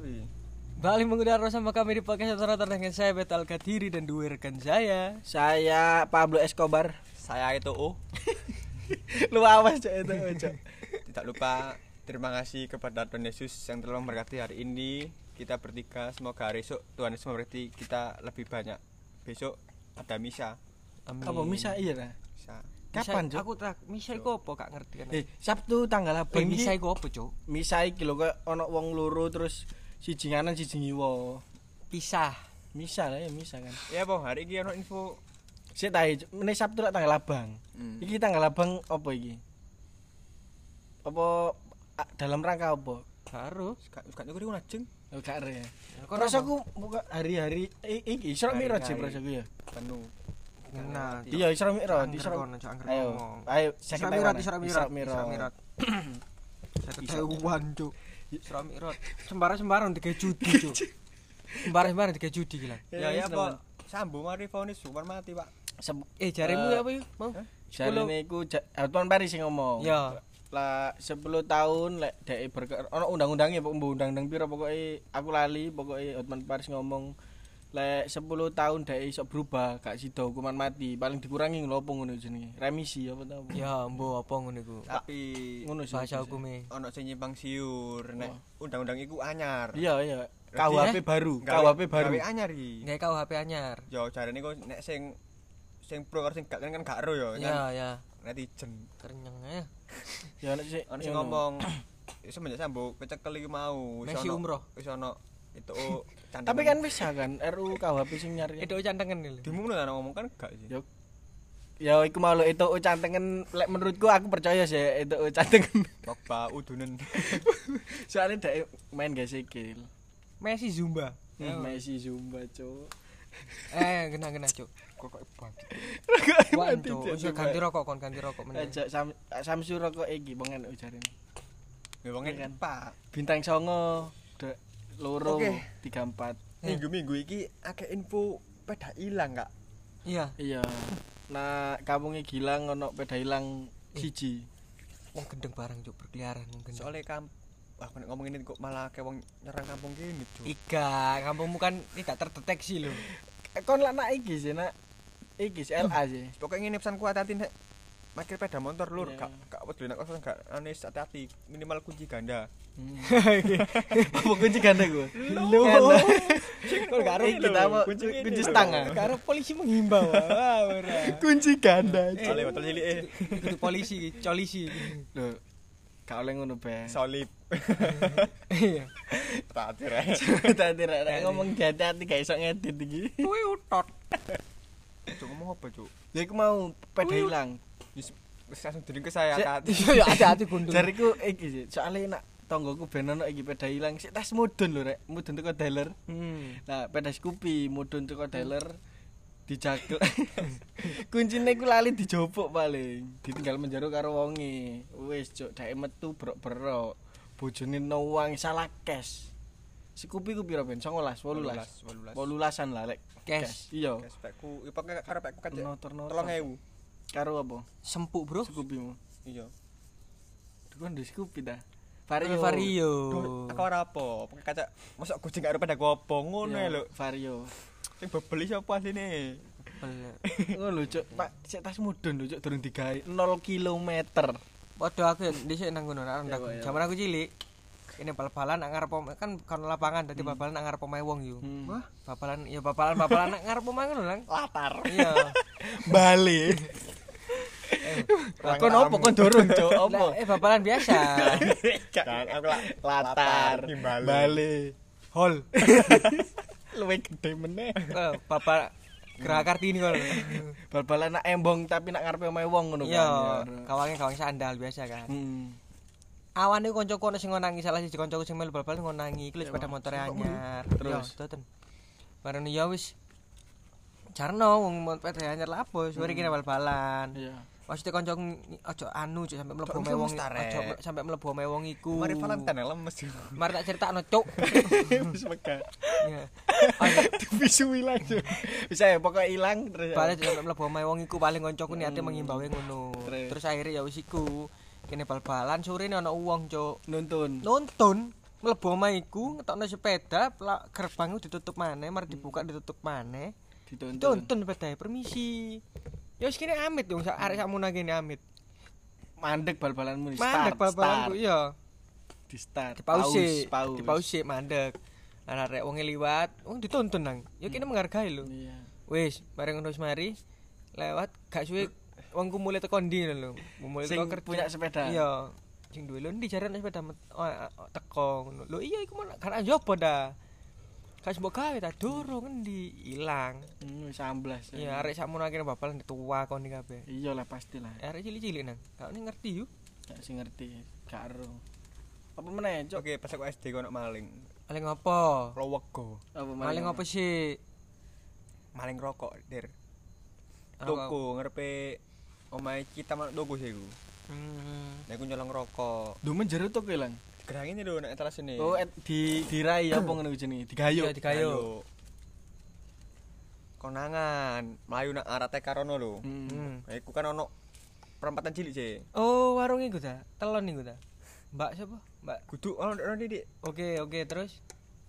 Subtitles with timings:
[0.00, 0.24] tapi.
[0.80, 5.20] Balik mengudara sama kami di podcast rata dengan saya Betal Kadiri dan dua rekan saya.
[5.20, 6.96] Saya Pablo Escobar.
[7.12, 8.00] Saya itu oh.
[9.34, 10.54] Lu awas cok itu, cok.
[11.12, 11.76] Tidak lupa
[12.08, 15.12] terima kasih kepada Tuhan Yesus yang telah memberkati hari ini.
[15.36, 18.80] Kita bertiga semoga hari esok Tuhan Yesus memberkati kita lebih banyak.
[19.28, 19.60] Besok
[20.00, 20.56] ada misa.
[21.04, 21.28] Amin.
[21.28, 22.12] Apa misa iya lah?
[22.16, 22.56] Misa.
[22.90, 23.38] Kapan, Cuk?
[23.38, 25.06] Aku tak misa iku apa gak ngerti kan.
[25.14, 27.30] Eh, Sabtu tanggal apa Eh, misa iku apa, Cuk?
[27.46, 29.70] Misa iki lho kok ana wong loro terus
[30.00, 31.38] siji nganan siji ngiwa.
[31.92, 32.34] Pisah.
[32.70, 33.74] Misa lah ya misa kan.
[33.90, 35.18] Ya, Bang, hari ini ono info
[35.74, 37.50] Sik ta meneh Sabtu lah tanggal abang.
[37.74, 37.98] Hmm.
[38.02, 39.34] Iki tanggal abang apa iki?
[41.02, 41.54] Apa
[42.14, 43.02] dalam rangka apa?
[43.30, 43.74] Baru.
[43.90, 44.84] Gak gak nyukur najeng.
[45.10, 45.42] Oh, gak.
[46.06, 49.44] Kok Prasaku buka hari-hari i- iki Isra Mi'raj sih prasaku ya.
[49.74, 50.02] Penuh.
[50.70, 52.34] Nah, Iya Isra Mi'raj, Angger Isra.
[52.86, 53.08] Ayo,
[53.50, 55.26] ayo Isra saya Mi'raj, Isra Mi'raj, Isra Isra Mi'raj.
[55.26, 55.54] Mi'raj.
[56.86, 57.92] Saya ketahuan, Cuk.
[58.30, 58.96] Isra Mi'raj.
[59.26, 60.74] Sembarang-sembarang digawe judi, Cuk.
[61.66, 62.78] Sembarang-sembarang digawe judi gila.
[62.88, 63.58] Ya ya, Pak.
[63.84, 65.50] Sambung mari vonis hukuman mati, Pak.
[66.16, 67.04] Eh, jarimu Eh, apa yuk?
[67.16, 67.30] Mau?
[67.70, 69.82] Jarine iku ja- Altuan Paris sing ngomong.
[69.82, 70.18] Ya.
[70.50, 76.18] Lah 10 tahun lek dhek berker ono undang-undangnya pokok undang-undang piro pokoke aku lali pokoke
[76.18, 77.14] Hotman Paris ngomong
[77.70, 82.14] lek 10 tahun dhek iso berubah gak sida hukuman mati paling dikurangi lho apa ngono
[82.14, 83.38] jenenge remisi apa ta?
[83.52, 84.78] Ya, mbok apa ngono iku?
[84.82, 85.20] Tapi
[85.64, 86.66] ngono sih Bahasa hukume.
[86.66, 89.70] ono sing nyimpang siur nek undang-undang iku anyar.
[89.72, 92.82] iya iya KUHP baru Gawe- KUHP baru Gawe anyar iki.
[92.82, 93.76] Nggak kau HP anyar.
[93.86, 95.14] Yo jarene kok nek sing
[95.80, 97.28] sing pro karo sing gak kan gak ero yo.
[97.38, 97.90] Ya, ya.
[98.20, 98.90] Netizen.
[98.98, 99.62] Kerenyeng ya.
[100.42, 101.62] ya nek sing ngomong
[102.34, 104.66] semenjak sambo kecekel iki mau ono- umroh.
[104.74, 105.74] Wis ono itu
[106.46, 109.42] tapi kan bisa kan RU KUHP sing nyari Itu cantengan nih.
[109.42, 110.70] dimu kan ngomong kan gak sih.
[110.70, 110.80] Yo.
[111.80, 117.00] ya iku mau lho itu cantengen lek menurutku aku percaya sih itu cantengen Pogba udunen.
[118.10, 119.80] soalnya dhek main gak sikil
[120.38, 121.16] Messi Zumba.
[121.36, 122.88] Messi Zumba cuk
[123.70, 124.66] Eh, kena kena, Cuk.
[124.98, 125.62] Kok banget.
[126.50, 127.14] Wan, Cuk.
[127.14, 128.66] Wis ganti rokok kon, ganti rokok meneh.
[128.66, 130.98] Aja sam Samsung rokok iki bengen ujarane.
[132.02, 132.52] Ya Iya kan?
[132.58, 132.90] Pak.
[133.14, 134.10] Bintang songo
[135.00, 135.64] loro Oke.
[135.80, 136.36] tiga empat.
[136.60, 138.38] Minggu-minggu iki akeh info
[138.68, 139.50] peda ilang gak?
[140.04, 140.60] Iya, Iya.
[141.30, 144.44] Nah, kampungnya Gilang ono peda hilang siji.
[145.10, 146.78] wong gendeng barang, Cuk, berkeliaran wong gendeng.
[146.86, 147.26] Soalnya kam
[147.80, 150.44] nek ngomong ini kok malah kayak wong nyerang kampung gini, Cuk.
[150.46, 152.94] Iga, kampungmu kan tidak terdeteksi loh.
[153.56, 154.70] Eh, Kon lah nak iki sih nak
[155.34, 156.24] iki sih LA sih.
[156.38, 157.50] Pokoknya ini pesanku hati-hati nek
[158.10, 162.50] makir peda motor lur, gak gak wedul nek kosong gak anis hati-hati minimal kunci ganda.
[164.18, 165.06] Apa kunci ganda gue?
[165.30, 165.62] Lu.
[166.90, 168.84] Kok gak Iki kita apa kunci kunci stang ah?
[168.90, 170.10] Karo polisi menghimbau.
[171.22, 172.14] Kunci ganda.
[172.18, 172.98] Soalnya botol cilik eh
[173.46, 174.66] Itu polisi, colisi.
[175.14, 175.38] Loh.
[176.08, 176.90] Gak oleh ngono be.
[176.90, 177.28] solid.
[178.50, 178.90] Iya.
[179.54, 180.14] Tak ae.
[180.54, 183.00] Tadi rek rek ngomong hati-hati gak iso ngedit iki.
[183.22, 183.86] Kuwi utot.
[185.10, 185.88] Cuk ngomong apa, Cuk?
[186.14, 187.58] Ya iku mau peda hilang.
[188.50, 189.70] Wis langsung diring ke saya hati-hati.
[189.86, 190.74] Iya, ya hati-hati gundul.
[190.74, 194.82] Jariku iki sih, soalnya nak tonggoku ben ono iki peda hilang sik tas mudun lho
[194.82, 195.94] rek, mudun teko dealer.
[196.10, 196.58] Hmm.
[196.66, 198.74] Nah, peda Scoopy mudun teko dealer
[199.46, 200.02] dijakel.
[201.14, 203.22] Kuncine ku lali dijopok paling.
[203.22, 204.86] Ditinggal menjaro karo wonge.
[204.94, 206.98] Wis, cuk, dhek metu brok-brok.
[207.38, 209.30] Bojone nuwang salah cash.
[209.94, 210.78] Scoopy ku piro ben?
[210.78, 212.14] 19, 18.
[212.14, 212.14] 18.
[212.14, 212.98] 18an lah lek.
[213.26, 213.74] Cash.
[213.74, 213.98] Iya.
[213.98, 215.50] Guys, pekku, ipo karo pekku kan.
[215.54, 216.18] Notor-notor.
[216.26, 216.69] 3000.
[217.10, 217.66] Karo apa?
[217.82, 218.46] Sempuk, Bro.
[218.46, 218.94] Scoopy mu.
[219.26, 219.50] Iya.
[220.70, 221.58] Dukun di Scoopy ta.
[222.06, 222.38] Vario.
[222.38, 222.92] Vario.
[223.50, 224.26] Aku ora apa.
[224.30, 224.64] Pakai kaca
[224.98, 226.82] mosok kucing karo pada gopo ngono lho.
[226.94, 227.46] Vario.
[227.98, 229.38] Sing bebeli sapa asline?
[229.78, 230.14] Bener.
[230.58, 231.04] Ngono lho, Cuk.
[231.14, 233.10] Pak, sik tas mudun lho, Cuk, durung digawe 0
[233.42, 234.34] kilometer.
[234.80, 236.26] Waduh aku ya dhisik nang ngono nang.
[236.62, 237.30] Zaman aku cilik.
[238.00, 241.36] Ini bal-balan nang ngarep pom- kan kan lapangan dadi bal-balan nang ngarep omahe wong yo.
[241.44, 241.68] Hmm.
[241.68, 244.20] Wah, babalan ya babalan babalan nang ngarep omahe ngono lang.
[244.24, 244.72] Latar.
[244.88, 245.12] Iya.
[245.92, 246.42] Bali.
[248.60, 249.70] Kon opo kon dorong, Cuk?
[249.76, 250.04] Opo?
[250.12, 250.96] Lah, eh babalan biasa.
[251.96, 253.58] Kan aku lah Latar.
[254.04, 254.72] Bali.
[255.14, 255.42] Hol.
[256.78, 257.74] Luwe gede meneh.
[257.74, 258.70] Eh, Bapak
[259.20, 259.92] Geraha Kartini kok.
[260.72, 263.68] Bal-balan nak embong tapi nak ngarepe omahe wong ngono Iya, kan.
[263.68, 265.06] kawange kawang sandal biasa kan.
[265.10, 265.52] Hmm.
[266.32, 269.50] Awan iku kancaku ono sing ngonangi salah siji kancaku sing melu bal-balan ngonangi iku lho
[269.50, 270.64] sepeda motor anyar.
[270.72, 271.12] Terus?
[271.12, 271.42] Yo, teten.
[272.24, 272.94] Bareng ya wis
[274.14, 277.12] Jarno wong sepeda anyar lah apa, sore kene bal-balan.
[277.12, 277.34] Iya.
[277.70, 278.12] Maksudnya kanca
[278.66, 282.02] aja anu cuk sampe mlebu omahe wong aja sampe mlebu omahe wong iku.
[282.02, 282.96] Mari Valentine lemes.
[283.30, 284.26] Mari tak critakno cuk.
[285.14, 285.62] Wis mega.
[286.10, 286.26] Iya.
[287.38, 288.26] Bisu ilang, Cuk.
[288.66, 289.94] Bisa ya pokok ilang terus.
[289.94, 292.10] Balik sampe mlebu omahe wong iku paling kancaku niate Hmm.
[292.10, 292.90] mengimbawe ngono.
[293.06, 293.46] Terus?
[293.46, 294.50] Akhirnya ya wis iku
[294.90, 297.38] kene bal-balan sore ono wong cuk nuntun.
[297.46, 298.10] nuntun
[298.42, 300.34] mlebu omah iku ngetokno sepeda
[300.74, 303.30] gerbang ditutup maneh mari dibuka ditutup maneh
[303.68, 304.26] Dituntun.
[304.26, 305.60] tuntun sepedae permisi
[306.20, 308.20] ya wis kene amit dong sak arek sakmono kene amit
[309.20, 310.60] Mandek bal-balanmu di mandek start.
[310.60, 311.20] bal-balanku start.
[311.20, 311.38] iya
[312.24, 312.74] Di start.
[312.80, 313.76] dipause paus.
[313.76, 314.72] dipause mandek
[315.24, 318.56] ana arek wong liwat wong dituntun nang ya kene menghargai lho Iya.
[318.88, 320.16] wis bareng wis mari
[320.76, 321.68] lewat gak suwe
[322.16, 324.88] wongku mulai teko ndi lho mulai teko kerja punya sepeda.
[324.88, 325.28] iya
[325.70, 329.36] sing duwe lho ndi jarane sepeda oh, oh, teko ngono lho iya iku mana kan
[329.44, 330.16] njopo dah
[331.00, 333.40] Kas mbok gawe ta durung endi ilang.
[333.64, 334.52] Hmm, wis amblas.
[334.52, 336.80] Iya arek sakmono akhirnya bapal tua kon iki kabeh.
[336.84, 337.72] Iya lah pastilah.
[337.80, 338.60] Arek cilik-cilik nang.
[338.76, 339.48] Kau ini ngerti yuk.
[339.88, 340.60] Gak sing ngerti.
[340.92, 341.32] Gak ero.
[342.20, 342.84] Apa meneh, Cuk?
[342.84, 344.12] Oke, pas aku SD kono maling.
[344.44, 345.32] Maling apa?
[345.40, 345.96] Lowego.
[346.12, 347.40] Apa Maling apa sih?
[348.52, 349.48] Maling rokok, Dir.
[350.60, 351.80] Toko ngarepe
[352.28, 353.64] omahe kita malah toko sih iku.
[354.12, 354.84] Hmm.
[354.84, 355.96] Nek aku nyolong rokok.
[356.04, 356.76] Duh menjero to kowe
[357.30, 357.46] lang.
[357.46, 358.34] Gerang ini lho nek teras ini.
[358.36, 360.50] Oh, et- di dirai apa ngono jenenge?
[360.50, 360.82] Digayo.
[360.84, 361.62] Iya, digayo.
[363.60, 365.92] Konangan, mlayu nak arah TK rono lho.
[366.00, 366.28] Hmm.
[366.28, 366.54] Hmm.
[366.66, 367.28] Iku kan ono
[368.00, 368.80] perempatan cilik sih.
[368.96, 370.00] Oh, warung iku ta?
[370.16, 370.74] Telon iku ta?
[371.30, 371.76] Mbak siapa?
[372.02, 372.18] Mbak.
[372.26, 373.28] Kudu ono ono didik.
[373.44, 374.40] Oke, oke, terus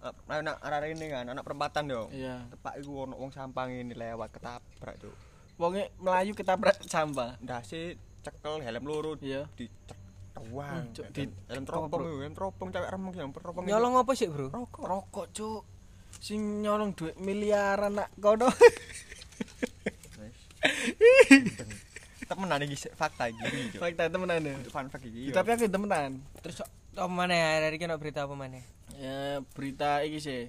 [0.01, 2.09] Mlayu nak arah ini kan, anak perempatan yo.
[2.09, 2.49] Iya.
[2.49, 5.13] Tepak iku ono wong sampang ini lewat ketabrak tuh.
[5.61, 7.37] Wonge melayu ketabrak sampah.
[7.37, 9.45] Ndase cekel helm loro Iya.
[9.53, 9.69] di
[10.51, 13.63] Wah, Cuk, di teropong iku, helm teropong cewek remeng yang teropong.
[13.67, 14.47] nyolong apa sih, Bro?
[14.49, 14.81] rokok.
[14.83, 15.61] Rokok, Cuk.
[16.21, 18.47] Sing nyolong duit miliaran nak kono.
[22.31, 23.75] Temenan iki fakta iki.
[23.75, 24.55] Fakta temenan ya.
[24.71, 25.29] Fun fact iki.
[25.29, 25.33] yo.
[25.35, 26.23] Tapi aku temenan.
[26.39, 26.63] Terus
[26.95, 27.59] apa mana ya?
[27.67, 28.63] Dari kena berita apa mana?
[28.95, 30.41] Ya, berita iki sih.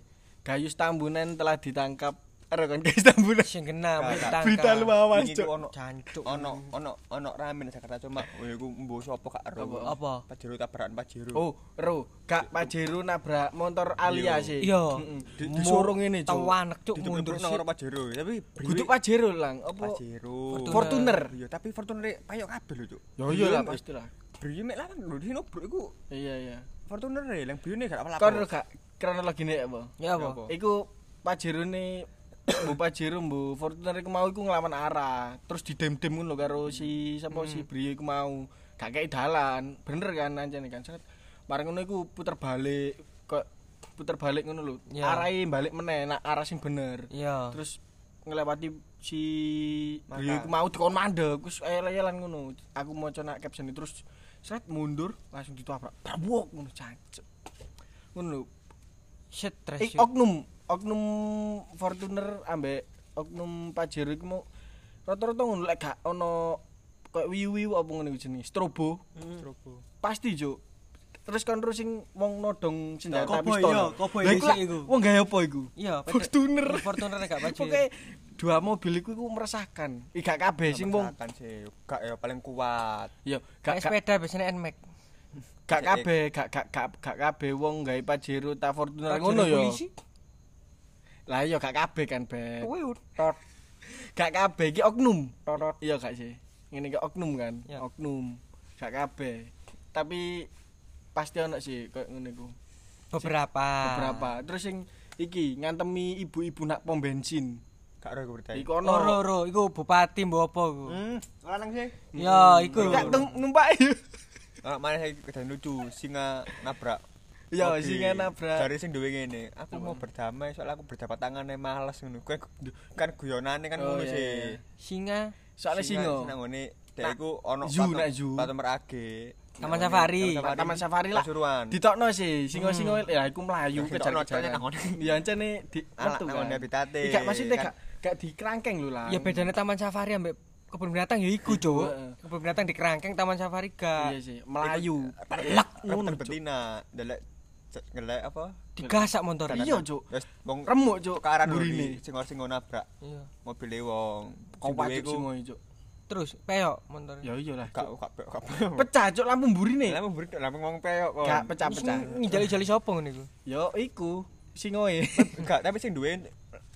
[0.46, 2.19] Gayus Tambunan telah ditangkap.
[2.52, 3.46] Ero kan Gayus Tambunan.
[3.49, 4.44] Sing kena gak.
[4.44, 5.49] Berita lu awas, Wingi Cuk.
[5.49, 6.20] ono Cancuk.
[6.22, 9.64] ono ono ono ramen Jakarta cuma oh iku mbo sapa gak ero.
[9.64, 9.78] Apa?
[9.88, 10.12] Apa?
[10.28, 11.32] Pajero tabrakan Pajero.
[11.32, 11.50] Oh,
[11.81, 14.60] ro, gak Pajero nabrak motor Alia sih.
[14.60, 15.00] Iya.
[15.00, 15.19] Heeh.
[15.40, 16.31] Di- Disuruh ngene, Cuk.
[16.31, 19.88] Tawanek cuk Mundur nang Pajero, tapi Kudu Pajero lang, apa?
[19.88, 20.60] Pajero.
[20.69, 21.32] Fortuner.
[21.32, 23.00] Iya, tapi Fortuner payok kabeh lho, Cuk.
[23.16, 24.05] Yo iya lah pastilah.
[24.37, 26.58] Brio mek lawan lho dino bro iku Iya iya.
[26.90, 28.19] Fortuner e yang bione gak apa-apa.
[28.20, 28.66] Kon ro gak
[28.98, 29.81] kronologine apa?
[29.96, 30.50] Ya apa?
[30.50, 30.84] Iku
[31.22, 32.02] Pajero ne
[32.43, 35.39] Bu Pajero Bu Fortuner iku mau iku nglawan arah.
[35.47, 38.50] Terus didem-dem ngono karo si sapa si Brio iku mau.
[38.75, 39.79] Gak kei dalan.
[39.87, 40.83] Bener kan ancene kan.
[40.83, 41.03] Set.
[41.47, 42.99] Bareng ngono iku puter balik
[43.31, 43.47] kok
[43.94, 44.75] puter balik ngono lho.
[44.91, 45.15] Ya.
[45.15, 47.06] Arahe balik meneh nak arah sing bener.
[47.15, 47.55] Iya.
[47.55, 47.79] Terus
[48.27, 49.23] ngelewati si.
[50.11, 52.59] Brio iku mau dikon mandek wis ayel-ayelan ngono.
[52.75, 54.03] Aku maca nak caption terus
[54.43, 55.94] seret mundur langsung ditabrak.
[56.03, 57.27] Brabok ngono cancuk.
[58.19, 58.43] Ngono lho.
[59.32, 59.96] Shit Ik trash.
[59.96, 61.02] oknum, oknum
[61.73, 64.40] Fortuner ambek oknum Pajero iku mau
[65.02, 66.61] rata-rata ngono lek gak ono
[67.08, 69.00] kayak wiu-wiu apa iku jenenge strobo
[69.34, 69.81] Strobo.
[69.99, 70.61] pasti juk
[71.23, 74.79] terus kan terus sing wong nodong senjata pistol iya, iku dhisik lah, iku.
[74.84, 77.58] wong gawe apa iku Iya, Fortuner Fortuner gak baju.
[77.58, 77.82] Pokoke
[78.34, 83.08] dua mobil iku iku meresahkan iki gak kabeh sing wong sih, gak ya paling kuat.
[83.23, 84.75] ya Kayak gak gak sepeda biasanya NMAX.
[85.72, 89.86] Gak kabeh gak gak gak gak kabeh wong gawe Pajero ta Fortuner ngono ya polisi.
[91.24, 93.36] lah iya gak kabeh kan bet Kuwi utot.
[94.12, 95.30] gak kabeh iki oknum
[95.78, 96.36] iya gak sih
[96.69, 97.80] ngene iki oknum kan Ya.
[97.80, 98.36] oknum
[98.76, 99.48] gak kabeh
[99.90, 100.46] tapi
[101.10, 102.48] pasti ono sih kayak ngene iku
[103.10, 103.69] Beberapa.
[103.90, 104.76] beberapa terus sing
[105.14, 107.60] iki ngantemi ibu-ibu nak pom bensin
[107.98, 108.52] Gak iku berita.
[108.52, 110.84] iku Oh, ro, ono ro, iku bupati mbok apa iku?
[110.91, 111.88] Hmm, lanang sih.
[112.19, 112.91] Ya, iku.
[112.91, 113.79] gak numpak
[114.62, 117.02] Ah, mana saya kedan lucu, singa nabrak.
[117.50, 118.62] Iya, singa nabrak.
[118.62, 122.22] Jari sing duwe ngene, aku mau berdamai soalnya aku berjabat tangannya males ngono.
[122.22, 122.38] Kan
[122.94, 124.54] kan guyonane kan Oh, ngono sih.
[124.78, 127.66] Singa soalnya singo Nang ngene, dek iku ono.
[127.66, 128.66] Plat nomor.
[129.52, 130.24] Taman safari.
[130.38, 131.20] Taman safari lah.
[131.20, 131.69] Pasuruan.
[131.69, 134.78] ditokno sih singo-singo ya iku mlayu Ya, kejar ditokno, coknya kejaran nang ngone.
[134.96, 137.64] ya ancene di metu nang kan habitate, Iya, maksudnya kan.
[137.69, 140.34] gak gak dikerangkeng lho lah Ya bedanya taman safari ambek
[140.72, 141.84] kebun binatang ya iku, Cuk.
[142.19, 143.76] Kebun binatang di kerangkeng, taman safari iya
[144.08, 144.24] gak.
[144.24, 144.41] sih.
[144.43, 145.12] Melayu.
[145.29, 147.20] Lek ngono, betina, delek
[147.69, 148.44] ce- ngelek apa?
[148.72, 149.52] Digasak motor.
[149.55, 150.08] iya cuk.
[150.08, 151.17] Wes wong remuk cuk.
[151.20, 152.88] tukaran burine burine sing sing nabrak.
[152.98, 153.20] Iya.
[153.43, 154.22] mobile wong.
[154.56, 155.58] kau Sing wajib semua cuk.
[156.02, 157.17] Terus peyok motor.
[157.20, 158.43] ya iya lah gak gak gak
[158.76, 161.24] pecah cuk lampu burine Lah mburi lampu ngomong peyok kok.
[161.24, 161.96] gak pecah-pecah.
[162.17, 163.24] Ngijali-jali sapa ngono iku?
[163.44, 164.24] yo iku.
[164.52, 165.00] Singoe
[165.44, 166.29] Gak, tapi sing duwe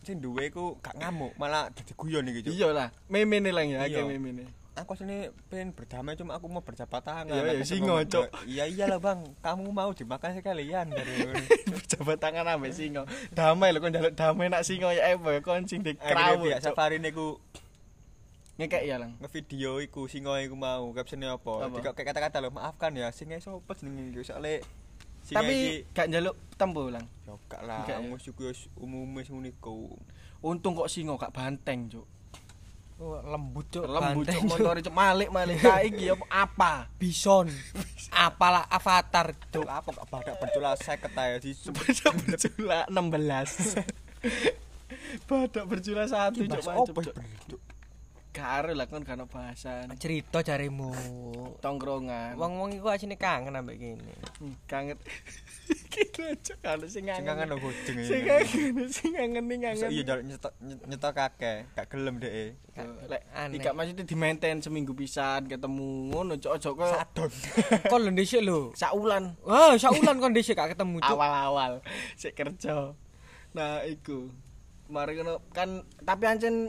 [0.06, 2.54] sing duwe iku gak ngamuk, malah dadi guyon iki, Cuk.
[2.54, 4.00] iya lah meme nih lang ya Iya.
[4.00, 7.32] kayak meme nih Aku sini pengen berdamai cuma aku mau berjabat tangan.
[7.32, 8.28] Iya, iya, singo, ngomong, Cuk.
[8.44, 9.25] Iya iyalah, Bang.
[9.40, 11.16] Kamu mau dimakan sekalian dari
[11.72, 15.64] berjabat tangan ambek singo damai lho kon njaluk damai nak singo ya apa ya kon
[15.64, 17.40] sing pihak cuk safari niku
[18.60, 21.72] ngekek ya lang ngevideo iku singo iku mau captionnya apa?
[21.72, 21.92] Apa?
[21.96, 24.60] Kayak kata-kata lho, maafkan ya, singe sopo jenenge iki soalnya
[25.35, 27.06] Tapi iki- gak njaluk tempo lang.
[27.26, 27.99] Yo gak lah, ya?
[27.99, 29.99] musuh ku wis umume ngono iku.
[30.45, 32.06] Untung kok singo gak banteng, Cuk.
[32.97, 33.85] Oh, lembut cuk.
[33.85, 35.61] Lembut cuk motor cuk malik malik.
[35.61, 36.25] Nah iki apa?
[36.33, 36.73] apa?
[36.97, 37.52] Bison.
[38.25, 39.68] Apalah avatar cuk.
[39.68, 41.52] Apa gak badak bercula 50 ae di
[42.25, 43.85] berjula 16.
[45.28, 46.64] Badak berjula satu cuk
[47.04, 47.61] Cuk.
[48.36, 49.88] Karo lah kon kan bahasan.
[49.96, 50.92] Cerita jarimu.
[51.64, 52.36] Tongkrongan.
[52.36, 54.12] Wong-wong iku asine kangen ambek kene.
[54.68, 55.00] Kangen.
[55.88, 57.24] Kita cuk kalau sing Sing kangen.
[57.24, 59.88] kangen lho gojeng Sing kangen, sing kangen ning kangen.
[59.88, 60.52] iya njaluk nyetok
[60.84, 62.60] nyetok kakek, gak gelem dhek.
[63.08, 63.56] Lek Aneh.
[63.56, 67.30] Ika maksudnya di maintain seminggu pisan ketemu ngono cok ojo kok Sadon.
[67.90, 68.76] Kon lho ndhisik lho.
[68.76, 71.80] saulan Wah, saulan kon dhisik gak ketemu awal-awal
[72.14, 72.92] sik kerja.
[73.56, 74.28] Nah, iku.
[74.86, 75.18] Mari
[75.50, 76.68] kan tapi ancen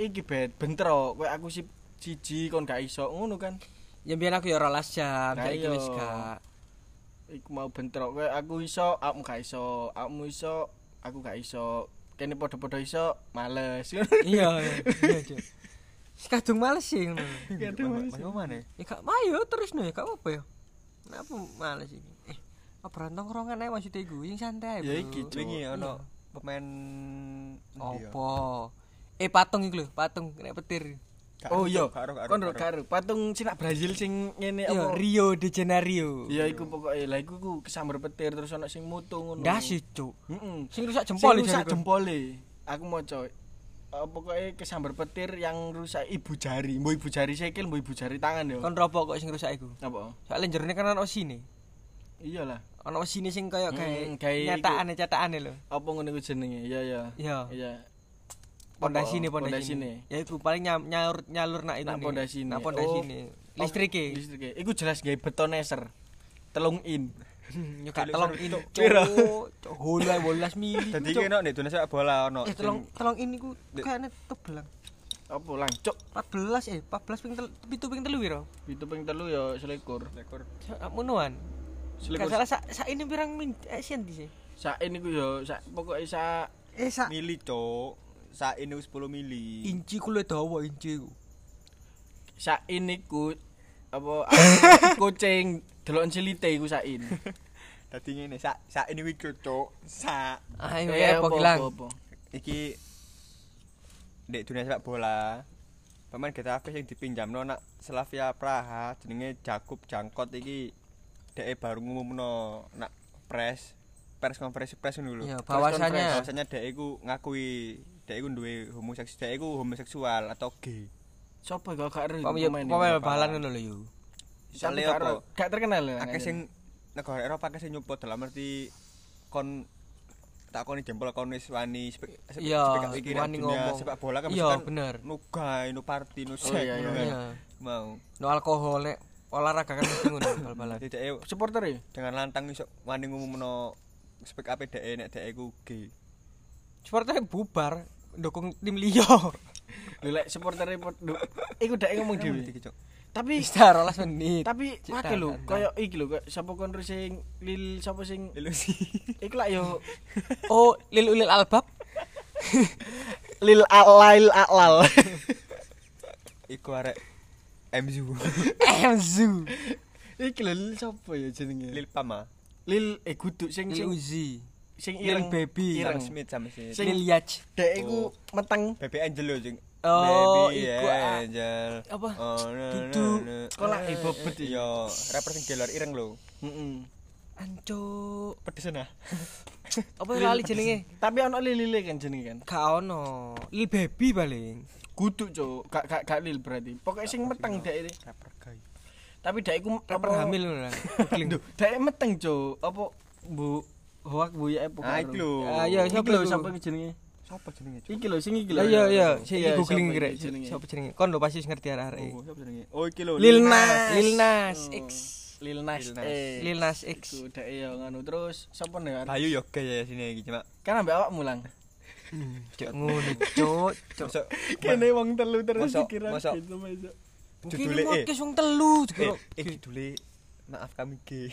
[0.00, 1.68] iki bet bentro kowe aku si
[2.00, 3.60] siji kon gak iso ngono kan.
[4.08, 5.70] Ya biyen aku ya 12 jam, Nah, saiki iya.
[5.76, 6.38] wis gak.
[7.30, 10.54] Iku mau bentrok kowe aku iso, aku gak iso, aku iso,
[11.04, 11.92] aku gak iso.
[12.16, 13.92] Kene padha-padha iso, males.
[14.28, 14.72] Iya, iya,
[16.28, 17.24] kadung males sih ngono.
[17.60, 18.12] Kadung males.
[18.20, 18.64] Mau mana?
[18.76, 20.42] Ya gak mayo terus no ya gak apa ya.
[21.04, 22.12] Kenapa males iki?
[22.32, 22.38] Eh,
[22.80, 24.80] apa rongan ae maksudnya iku, sing santai.
[24.80, 25.76] Ya iki, Iya.
[25.76, 26.00] ono
[26.32, 26.64] pemain?
[27.76, 28.28] Apa?
[29.20, 30.96] Eh patung iku lho, patung kena petir.
[31.48, 31.88] Oh iya,
[32.28, 34.96] kon karo patung Cina Brazil sing ngene Iya, apa?
[34.96, 36.28] Rio de Janeiro.
[36.28, 39.40] Ya iku pokoke lah iku ku kesambar petir terus ana sing mutu ngono.
[39.40, 40.12] Ndasi, Cuk.
[40.28, 40.68] Heeh.
[40.68, 42.36] Sing rusak jempol Sing rusak jempole.
[42.68, 47.80] Aku maca uh, pokoknya kesambar petir yang rusak ibu jari, mbok ibu jari sikil, mbok
[47.88, 48.60] ibu jari tangan yo.
[48.60, 49.72] Kon ropo kok sing rusak iku?
[49.80, 50.12] Apa?
[50.28, 51.40] Soalnya jerone kan ono sine.
[52.20, 52.60] Iyalah.
[52.84, 54.48] Ono sine sing kaya kayak kayak iku.
[54.60, 55.52] nyatakane-nyatakane lho.
[55.72, 56.68] Apa ngono iku jenenge?
[56.68, 57.02] Iya ya.
[57.16, 57.38] Iya.
[57.48, 57.72] Iya.
[58.80, 59.36] Pondasine Apa?
[59.38, 59.90] pondasine.
[60.08, 61.86] Ya iku paling nyam- nyaur nyalur nak itu.
[61.86, 62.48] Nak pondasine.
[62.48, 63.18] Nak pondasine.
[63.28, 64.04] Oh, Listrike.
[64.10, 64.56] Listrike.
[64.56, 65.92] Iku jelas gawe betoneser.
[66.50, 67.12] Telung in.
[67.82, 68.56] Yo gak ini.
[68.72, 69.04] Piro?
[69.52, 70.88] Cuk, hola 12 mili.
[70.88, 71.22] Dadi Cuk.
[71.24, 72.46] kene nek dunia sepak bola ono.
[72.46, 73.82] Eh telong telong ini ku Dek.
[73.82, 74.66] kayaknya tebelang.
[75.26, 75.96] Apa lancuk?
[76.10, 78.40] 14 eh 14 ping tel pitu ping telu piro?
[78.64, 80.08] Pitu ping telu ya selikur.
[80.10, 80.46] rekor
[80.90, 81.34] Munuan.
[81.34, 82.30] Gak Selikur.
[82.32, 84.28] salah sak sak ini pirang min eh senti sih.
[84.56, 88.09] Sak ini ku ya sak pokoke sak Eh sak mili cok.
[88.30, 89.66] Sak ini 10 mili.
[89.66, 91.10] inci ku le dawa inci ku.
[92.34, 93.34] sak ini ku
[93.90, 94.24] apa
[95.02, 97.02] kucing delok cilite iku sak in.
[97.90, 99.66] Dadi ngene, sak sak ini wis cok.
[99.82, 101.58] Sak Ayo Eh, ya apa gilang.
[101.68, 101.86] apa?
[102.30, 102.78] iki
[104.24, 105.42] di dunia sepak bola
[106.06, 110.70] pemain Getafe yang dipinjamno nak Slavia Praha jenenge Jakub Jangkot iki
[111.34, 112.30] dhek baru ngumumno
[112.72, 112.94] nak
[113.26, 113.74] press
[114.16, 115.24] press konferensi press ngono lho.
[115.24, 115.50] Ya, conference,
[115.82, 120.90] bahwasanya Bahwasanya dhek iku ngakui dhek iku duwe homoseksual, dhek iku homoseksual atau gay.
[121.40, 123.76] Sopo gak gak ero pemain pemain balan ngono lho yo.
[124.50, 125.38] Tapi Soalnya gak ero- apa?
[125.38, 125.84] Gak terkenal.
[125.96, 126.36] Akeh sing
[126.92, 128.66] negara Eropa akeh sing nyupport dalam arti
[129.30, 129.62] kon
[130.50, 133.78] tak koni jempol kon wis wani spek dunia ngomong.
[133.78, 134.94] sepak bola kan Iya, mesti kan bener.
[135.00, 137.06] nu gay, nu party, nu Oh, sek iya, ngono iya.
[137.06, 137.20] Iya.
[137.62, 137.86] Mau.
[138.18, 138.98] No alkohol nek
[139.30, 140.82] olahraga kan mesti ngono bal-balan.
[140.82, 141.78] Dhek supporter ya?
[141.94, 143.78] dengan lantang iso wani ngumumno
[144.20, 145.86] spek ape dhek nek dhek iku gay.
[146.82, 147.86] Supporter bubar
[148.16, 149.06] dukung tim liya.
[150.02, 150.66] Lho lek supporter
[151.60, 152.40] iku dek ngomong dhewe.
[153.10, 154.46] Tapi Wis 12 menit.
[154.46, 158.70] tapi wake lho koyo iki lho koyo sapa kon sing lil sapa sing Ilusi.
[159.26, 159.82] iku lak yo
[160.54, 161.66] Oh, lil ulil albab.
[163.46, 164.86] lil alail alal.
[166.46, 166.96] Iku arek
[167.74, 168.14] MZU.
[168.62, 169.46] Emzu.
[170.22, 171.74] iki lho lil sapa ya jenenge?
[171.74, 172.30] Lil Pama.
[172.70, 174.28] Lil eh kudu sing Lil sing Uzi.
[174.80, 175.84] Sing ireng Baby.
[175.84, 176.00] Ireng.
[176.00, 176.72] Smith Sam Smith.
[176.74, 177.44] Sing- Lil Yach.
[177.54, 179.56] Dek iku meteng Baby Angel lho sing.
[179.80, 181.20] Oh, Baby iku, ah.
[181.24, 181.72] Angel.
[181.88, 182.08] Apa?
[182.16, 183.36] Oh, no.
[183.54, 184.52] Kolak bobot iki.
[184.52, 186.16] Iya, rapper sing gelar ireng lho.
[186.40, 186.84] Heeh.
[187.40, 188.36] Ancuk.
[188.44, 188.88] Pedesen ah.
[190.02, 190.84] Apa lali jenenge?
[191.00, 192.38] Tapi ono lilile kan jenenge kan.
[192.44, 193.32] Gak ono.
[193.48, 194.68] Lil Baby paling.
[194.92, 196.76] Kudu cuk, gak gak gak lil berarti.
[196.76, 197.92] Pokoke sing meteng dek ini.
[198.04, 198.58] Rapper gay.
[199.24, 200.68] Tapi dek iku Rapper hamil.
[201.32, 202.60] Duh, dek meteng cuk.
[202.60, 202.92] Apa
[203.24, 203.64] Bu
[204.04, 205.02] hoak bu ya apa Ah, karo?
[205.04, 205.32] iku lho.
[205.44, 206.90] Ah, iya, Iki siapa lho sapa iki jenenge?
[207.28, 207.80] Sapa jenenge?
[207.84, 208.62] Iki lho sing iki lho.
[208.64, 210.08] Iya iya, sik Iya, googling siapa kira.
[210.10, 210.90] iki jenenge?
[210.96, 212.10] Kon lho pasti ngerti arek-arek.
[212.16, 212.64] Oh, sapa jenenge?
[212.72, 213.20] Oh, iki lho.
[213.20, 213.92] Lil Nas.
[213.94, 214.80] Lil Nas Oh.
[214.80, 214.88] X.
[215.40, 215.84] Lil Nas.
[216.00, 216.44] Eh.
[216.44, 217.00] Lil Nas X.
[217.16, 219.04] Iku dek ya nganu terus sapa nih?
[219.08, 220.44] Bayu yo ya sini iki cuma.
[220.64, 221.40] Kan ambek awak mulang.
[222.58, 223.10] Cuk ngono.
[223.38, 223.72] Cuk.
[223.96, 224.26] Masuk
[224.58, 226.34] Kene wong telu terus dikira gitu masuk.
[227.40, 227.86] Mungkin judule, eh.
[228.04, 229.88] podcast wong telu eh, eh judule
[230.50, 231.32] maaf kami gay.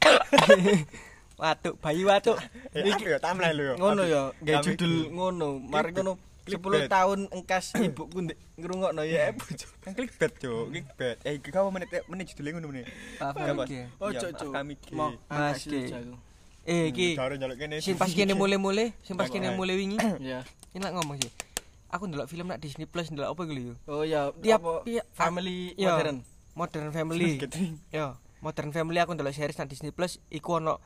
[1.40, 2.36] Watuk, bayi watuk.
[2.76, 3.74] Eh, iki yo timeline lho yo.
[3.80, 5.48] Ngono ya, gawe Kami judul ngono.
[5.56, 6.88] Mari ngono Clickbait.
[6.88, 9.32] 10 tahun engkas ibuku ndek ngrungokno ya.
[9.32, 9.70] Cuk.
[9.80, 10.68] Kan clickbait, Cuk.
[10.68, 11.16] Clickbait.
[11.24, 12.84] Eh, iki kamu menit menit judulnya ngono meneh.
[13.20, 14.52] Oh, maaf cuk.
[14.52, 15.64] kami, Mas.
[16.68, 17.80] Eh iki Karo nyaluk kene.
[17.80, 19.56] sing pas kene mulai-mulai, sing pas kene Mas.
[19.56, 19.96] mulai wingi.
[20.20, 20.44] Ya.
[20.76, 21.32] Ini lak ngomong sih.
[21.90, 23.74] Aku ndelok film nak Disney Plus ndelok apa gitu yo.
[23.88, 24.84] Oh ya, Tiap-
[25.16, 26.20] family modern.
[26.54, 27.40] Modern Family.
[27.90, 30.78] Yo, Modern Family aku ndelok series nak Disney Plus iku ono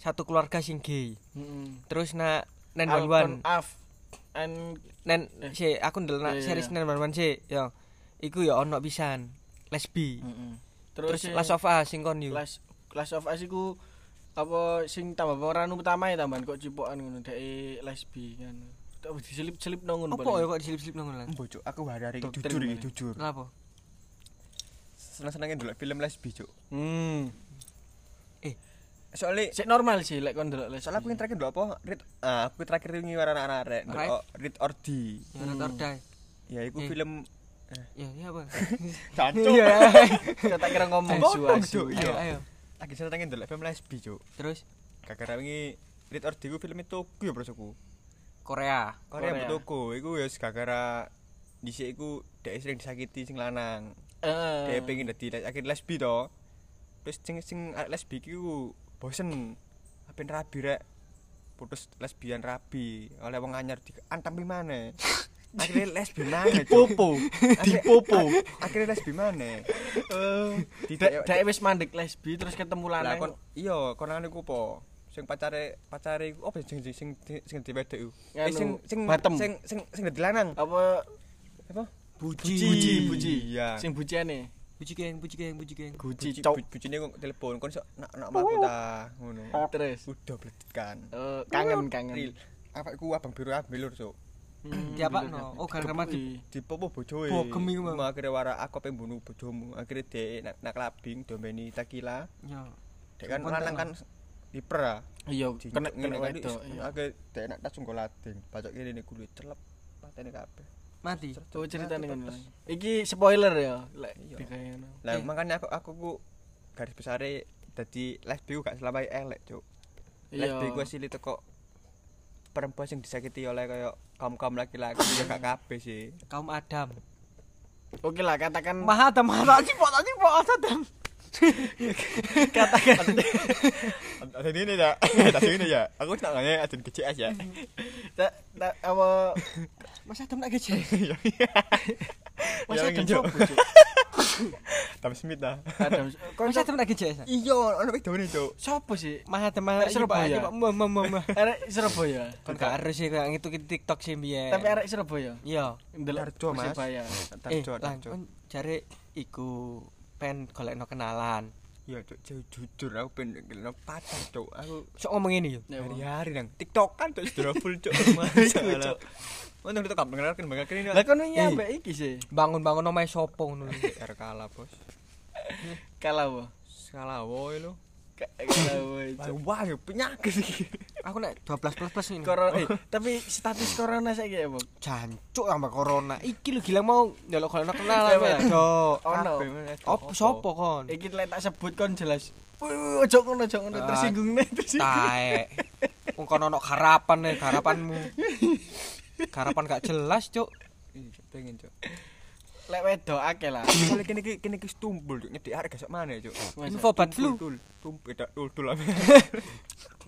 [0.00, 1.16] satu keluarga sing gay.
[1.34, 1.66] Heeh.
[1.88, 3.80] Terus nak Nen Alton Wan Af
[4.36, 6.84] and Nen si aku ndelok nak Iya, series iya.
[6.84, 7.72] Nen Wan si yo.
[8.20, 9.32] Iku ya ono pisan
[9.72, 10.20] lesbi.
[10.20, 10.52] Heeh.
[10.96, 12.32] Terus Terus, Last of Us sing kon yo.
[12.32, 12.60] Clash
[12.92, 13.76] Clash of Us iku
[14.36, 17.36] apa sing tambah pemeran utama ya tambahan kok cipokan ngono dek
[17.80, 18.56] lesbi kan.
[19.00, 20.20] Tak diselip-selip nang ngono.
[20.20, 21.80] Apa ya kok disilip-silip nang ngono Cuk, aku
[22.20, 23.12] Doktrin jujur iki, jujur.
[23.16, 23.48] Kenapa?
[24.96, 26.50] Seneng-senenge ndelok film lesbi, Cuk.
[26.68, 27.32] Hmm.
[29.16, 30.76] Soalnya Sik normal sih lek kon lesbi.
[30.78, 31.64] soalnya aku yang terakhir ndelok apa?
[31.82, 35.24] Read ah, aku terakhir wingi warna anak-anak ndelok Read or Die.
[35.32, 35.56] Hmm.
[35.56, 35.96] Die.
[36.46, 36.86] Ya iku Eh.
[36.86, 37.24] film
[37.98, 38.46] Ya, ya apa?
[39.18, 39.50] Jancuk.
[39.50, 39.90] Iya.
[40.38, 41.18] Kita tak kira ngomong.
[41.18, 41.90] Cuk.
[41.90, 42.38] Ayo, ayo.
[42.78, 44.20] Lagi seneng ndelok film lesbi, Cuk.
[44.36, 44.62] Terus
[45.02, 45.74] Gara-gara wingi
[46.06, 47.74] Read or Die ku film itu ku ya prosoku.
[48.46, 48.94] Korea.
[49.10, 49.42] Korea Korea.
[49.42, 51.10] betuku, iku ya gara-gara
[51.58, 53.98] dhisik iku dhek sering disakiti sing lanang.
[54.22, 54.78] Heeh.
[54.78, 56.30] Dhek pengen dadi akhir lesbi to.
[57.02, 57.58] Terus sing sing
[57.90, 58.70] lesbi iku
[59.06, 59.54] bosen.
[60.10, 60.82] Apen rabi rek.
[61.54, 64.90] Putus lesbian rabi oleh wong anyar diantam mana?
[65.56, 66.52] Akhirnya lesbi mana?
[66.52, 67.16] Dipopo.
[67.64, 68.28] Dipopo.
[68.60, 69.64] Akhirnya lesbi mana?
[70.84, 73.16] Dek dek wis mandek lesbi terus ketemu lanang.
[73.16, 74.84] kon iya konane ku apa?
[75.08, 77.08] Sing pacare pacare iku apa sing sing sing
[77.48, 78.12] sing diwedek iku?
[78.36, 80.52] Eh sing sing sing sing sing lanang.
[80.58, 81.06] apa
[81.72, 81.84] Apa?
[82.20, 82.52] Buji.
[82.60, 83.76] buji buji Iya.
[83.80, 85.92] sing bujiane Buji geng, buji geng, buji geng.
[85.96, 89.48] Buci cok bu- bucine kok telepon kon sok nak nak maku ta ngono.
[89.72, 91.00] terus Udah bledet kan.
[91.08, 92.32] Eh, kangen kangen Real.
[92.76, 94.12] Apa iku abang biru ambil lur sok.
[94.66, 95.32] Hmm, Diapa bener.
[95.32, 95.54] no?
[95.56, 96.12] Oh, gara-gara mati.
[96.18, 96.52] Kepuki.
[96.52, 97.30] Dipopo bojoe.
[97.30, 97.96] Bogem iku, Mang.
[97.96, 99.72] Mau akhirnya wara aku pengen bunuh bojomu.
[99.78, 102.28] Akhirnya dhek nak nak klabing dombeni takila.
[102.44, 102.68] Ya.
[103.16, 103.88] Dek kan lanang kan
[104.52, 105.00] hiper ah.
[105.26, 108.38] iya kena kena wedok iya Akhirnya dhek nak tas sungguh lading.
[108.52, 109.56] Kene niku kulit celep
[110.04, 110.66] patene kabeh.
[111.06, 111.30] Mati.
[111.54, 112.34] Oh ceritane ngono.
[112.66, 114.74] Iki spoiler ya, lek Iya.
[115.06, 116.10] Lah makanya aku aku ku
[116.74, 117.46] garis besare
[117.78, 119.62] dadi lesbi ku gak selama elek, Cuk.
[120.74, 121.46] Ku asli teko
[122.50, 126.10] perempuan sing disakiti oleh kaya kaum-kaum laki-laki ya gak kabeh sih.
[126.26, 126.90] Kaum Adam.
[128.02, 130.80] Oke lah katakan Maha Adam, maha tadi pok tadi pok Adam.
[132.56, 133.04] katakan
[134.40, 134.90] Ada ini ya.
[135.00, 135.82] Ada ini ya.
[136.00, 137.30] Aku nak nanya ajen GCS ya.
[138.16, 139.36] tak tak apa
[140.06, 140.78] Mas Adam nak gece.
[142.70, 143.58] Mas Adam sopo, Cuk?
[145.02, 145.58] Tam Smith ah.
[145.82, 147.18] Adam kon Mas Adam nak gece.
[147.26, 148.54] Iya, ono wedone, Cuk.
[148.54, 149.26] sopo sih?
[149.26, 150.46] Maha Adam, maha Surabaya.
[151.34, 152.30] Arek Surabaya.
[152.46, 154.54] Kan gak harus sih kayak ngitung TikTok sih biyen.
[154.54, 155.34] Tapi arek Surabaya.
[155.42, 155.74] iya.
[155.98, 156.70] Ndelok Mas.
[156.70, 157.02] Eh,
[157.42, 158.14] Tarjo, lang tarjo.
[158.14, 158.86] kon jare
[159.18, 159.82] iku
[160.22, 161.50] pen golekno kenalan.
[161.86, 164.50] Iya, Cuk, ju- jujur aku ben ngelno pacar, Cuk.
[164.50, 165.60] Aku Sok ngomong ini yo.
[165.70, 167.94] Ya, hari-hari nang TikTok kan Cuk, sudah full, Cuk.
[168.18, 168.98] Masalah.
[169.62, 170.90] Untuk itu kapan kenalkan bakal ini.
[170.90, 171.46] Lah kon wingi Eh.
[171.46, 172.12] ambek iki sih.
[172.28, 173.70] Bangun-bangun omahe sopo ngono.
[174.02, 174.70] R kalah, Bos.
[175.98, 176.50] Kalah wo.
[176.66, 177.78] Salah woy lo.
[178.18, 178.98] Kalah wo.
[179.42, 180.66] Wah, ya penyakit iki.
[181.06, 182.26] Aku nek 12 plus plus ini.
[182.26, 184.66] Corona eh tapi status corona saiki ya, Bang.
[184.82, 186.18] Jancuk sama corona.
[186.18, 188.26] Iki lho gila mau ndelok golekno kenalan Apa?
[188.26, 188.94] wedok.
[189.06, 189.32] Ono.
[189.86, 190.90] Opo sopo kon?
[190.90, 192.34] Iki lek tak sebut kon jelas.
[192.58, 193.86] Wih, ojo ngono, ojo ngono Ah.
[193.86, 194.82] tersinggung nih, tersinggung.
[194.82, 195.46] Taek.
[196.16, 197.98] Wong kono ono harapan nih, harapanmu.
[199.30, 200.48] Harapan gak jelas, Cuk.
[201.30, 201.70] Pengen, Cuk.
[202.66, 203.62] Lek wedok akeh lah.
[203.62, 205.30] Soalnya kene iki kene iki tumpul, Cuk.
[205.30, 206.32] Nyedik arek gak mana, Cuk.
[206.64, 207.36] Info bat flu.
[207.36, 208.72] Tul, tumpul tak tul tul.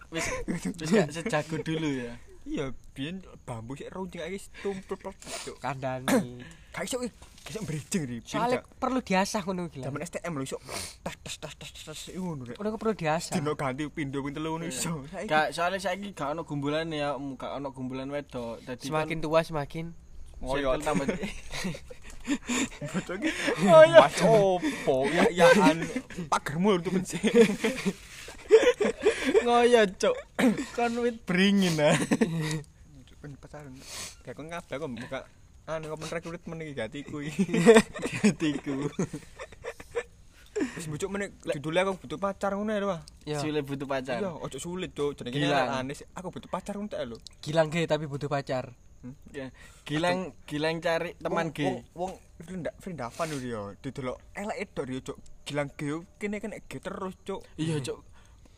[0.08, 0.26] Wis
[0.80, 2.16] wis gak sejago dulu ya.
[2.48, 4.96] Iya, biyen bambu sik runcing iki tumpul
[5.44, 5.60] Cuk.
[5.60, 6.08] Kandani.
[6.72, 7.12] Gak iso iki.
[7.48, 8.16] Iso bridging ri.
[8.24, 9.92] Soalnya perlu diasah ngono gila.
[9.92, 10.56] Zaman STM lho iso
[11.04, 12.56] tas tas tas tas tas ngono rek.
[12.56, 13.36] Udah perlu diasah.
[13.36, 15.04] Dino ganti pindho ping telu ngono iso.
[15.28, 18.64] Gak soalnya saiki gak ono gumbulan ya, gak ono gumbulan wedok.
[18.64, 19.92] Dadi Semakin tua semakin
[20.38, 21.06] ngoyo circle tambah
[22.94, 23.30] bocah iki.
[23.66, 23.98] Oh iya.
[24.04, 24.96] Mas opo?
[25.10, 25.82] Ya ya an
[26.30, 27.18] pagermu untuk bensin.
[29.48, 30.16] ngoyo, Cuk.
[30.76, 31.96] Kon wit beringin ah.
[33.18, 33.72] Kan pacaran.
[34.22, 35.20] Kayak kon kabeh kok buka
[35.66, 37.44] anu kok rekrutmen iki gatiku iki.
[38.22, 38.86] Hatiku.
[40.58, 43.00] Wis bujuk meneh judulnya aku butuh pacar ngono ya, Wah.
[43.22, 43.38] ya.
[43.38, 44.18] Sulit butuh pacar.
[44.18, 45.14] Iya, ojo sulit, Cuk.
[45.14, 47.16] Jenenge anis, aku butuh pacar ngono tak lho.
[47.38, 48.74] Gilang gay tapi butuh pacar.
[49.30, 49.54] Ya,
[49.86, 51.60] Gilang Gilang cari teman Wong- G.
[51.94, 53.60] Wong Frinda Frindavan lho dia.
[53.78, 55.18] Didelok elek edok dia, Cuk.
[55.46, 57.46] Gilang geo kene kan ge terus, Cuk.
[57.54, 58.02] Iya, Cuk.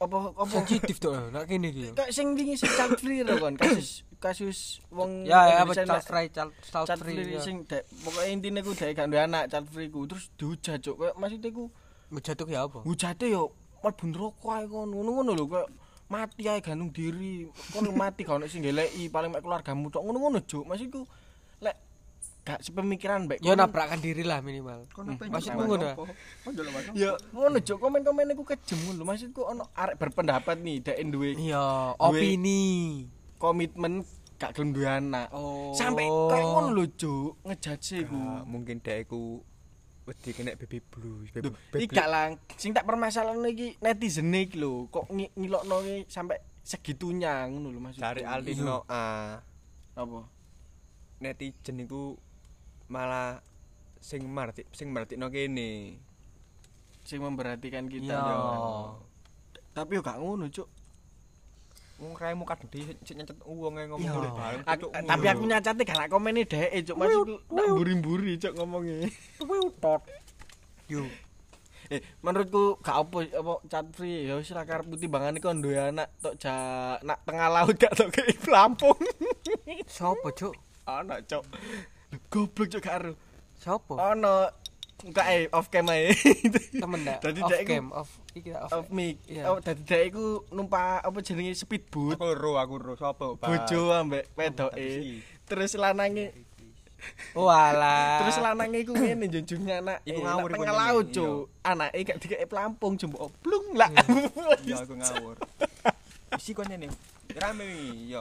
[0.00, 0.48] Apa apa?
[0.64, 1.92] Sensitif tuh nak kene iki.
[1.92, 5.76] Kayak sing wingi sing child free lho kan kasus kasus wong Ya ya apa?
[5.76, 7.36] child free child child free.
[7.36, 10.96] sing dek pokoke intine ku dek gak duwe anak child free ku terus dihujat cuk.
[10.96, 11.64] Kayak maksudnya ku
[12.10, 12.80] Jatuh ya apa?
[12.82, 13.52] hujate yo
[13.84, 15.68] mlebu neraka ae kon ngono-ngono lho kayak
[16.08, 17.44] mati ae gantung diri.
[17.70, 20.64] Kon mati gak ono sing geleki paling mek keluargamu tok ngono-ngono cuk.
[20.64, 21.10] Maksudku lek
[22.40, 24.88] gak sepemikiran Ya kon- nabrakan diri lah minimal.
[25.28, 25.88] Maksudmu ngono?
[26.92, 29.04] ya ngono cuk komen-komen iku kejem ngono lho.
[29.04, 33.06] Maksudku ono arek berpendapat nih dek duwe Iya, opini.
[33.36, 34.02] komitmen
[34.36, 35.28] gak gelem duwe anak.
[35.30, 35.72] Oh.
[35.72, 38.20] sampai kayak ngono lho cuk ngejudge iku.
[38.44, 39.44] Mungkin dek iku
[40.00, 44.58] wedi kena baby blues Duh, baby iki gak lang sing tak permasalahan iki netizen iki
[44.58, 48.02] lho kok ngi- ngilokno iki sampai segitunya ngono lho maksudku.
[48.02, 49.38] Dari Aldino A.
[49.92, 50.20] Apa?
[51.20, 52.16] Netizen iku
[52.90, 53.38] malah
[54.02, 55.96] sing marti sing martikno kene.
[57.06, 58.98] Sing memperhatikan kita yo.
[59.70, 60.66] tapi yo gak ngono cuk.
[62.02, 64.62] Wong raimu kadang di sing nyencet wong e ngomong ngene bareng
[65.06, 66.96] tapi aku nyacate gak lak komene dhek cuk.
[66.98, 69.06] Maksudku tak buri-buri cuk ngomongnya.
[70.90, 71.06] Yo.
[71.90, 74.26] eh menurutku gak apa apa chat free.
[74.26, 76.54] Ya wis ra karep timbangan iki kon duwe anak tok ja
[77.06, 78.22] nak tengah laut gak tok ke
[78.54, 78.98] Lampung.
[79.86, 80.54] Sopo, Cuk?
[80.90, 81.46] ana cuk
[82.28, 83.12] goblok cuk gak aru.
[83.54, 83.94] Sopo?
[83.96, 84.50] ana
[85.00, 86.12] enggak eh off cam ae.
[86.82, 87.20] Temen dak.
[87.20, 88.70] Dadi Off dek iku- cam, off iki off.
[88.70, 89.16] off mic.
[89.44, 92.16] Oh dadi dek iku numpak apa jenenge speedboat.
[92.16, 95.20] Aku ro aku ro sapa bojo ambek wedoke.
[95.44, 96.32] Terus lanange
[97.32, 98.20] Oh alah.
[98.20, 101.48] terus lanange iku ngene njunjung anak Iku eh, ngawur iku ngene, laut cuk.
[101.64, 103.88] anake gak dikek pelampung jembok plung lah.
[104.60, 105.36] Iya aku ngawur.
[106.36, 106.92] Isi kon nih
[107.32, 107.64] rame
[108.04, 108.20] iya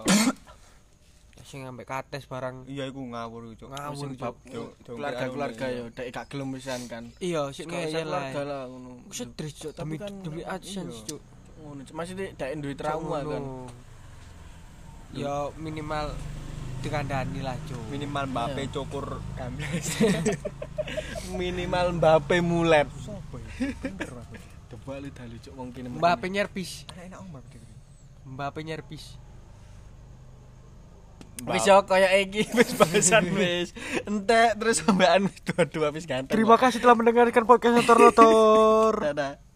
[1.49, 2.69] sing ambek kates barang.
[2.69, 4.69] iya iku ngawur cuk Ngawur, Cuk.
[4.85, 8.05] keluarga-keluarga anu, yo dek gak gelem pisan kan Iya, sik keluarga
[8.45, 8.63] lah.
[8.69, 10.53] ngono Sedris, Cuk, Tapi demi kan, demi iya.
[10.53, 11.21] AdSense, Cuk.
[11.59, 11.95] ngono Cuk.
[11.97, 13.43] maksudnya dek duwe trauma kan.
[15.09, 16.13] Ya minimal
[16.79, 17.81] dikandani lah, Cuk.
[17.89, 18.69] minimal Mbappe Iya.
[18.69, 19.87] cukur games
[21.33, 22.85] minimal Mbappe mulet
[24.69, 26.85] coba lu dalu cuk wong kene Mbappe nyerpis.
[26.95, 27.33] enak om
[28.29, 29.17] Mbappe nyerpis.
[31.47, 33.71] Wis yo kaya iki wis bahasan wis.
[34.07, 36.35] Entek terus sampean wis dua-dua wis ganteng.
[36.35, 38.93] Terima kasih telah mendengarkan podcast Notor Notor.
[39.11, 39.48] dadah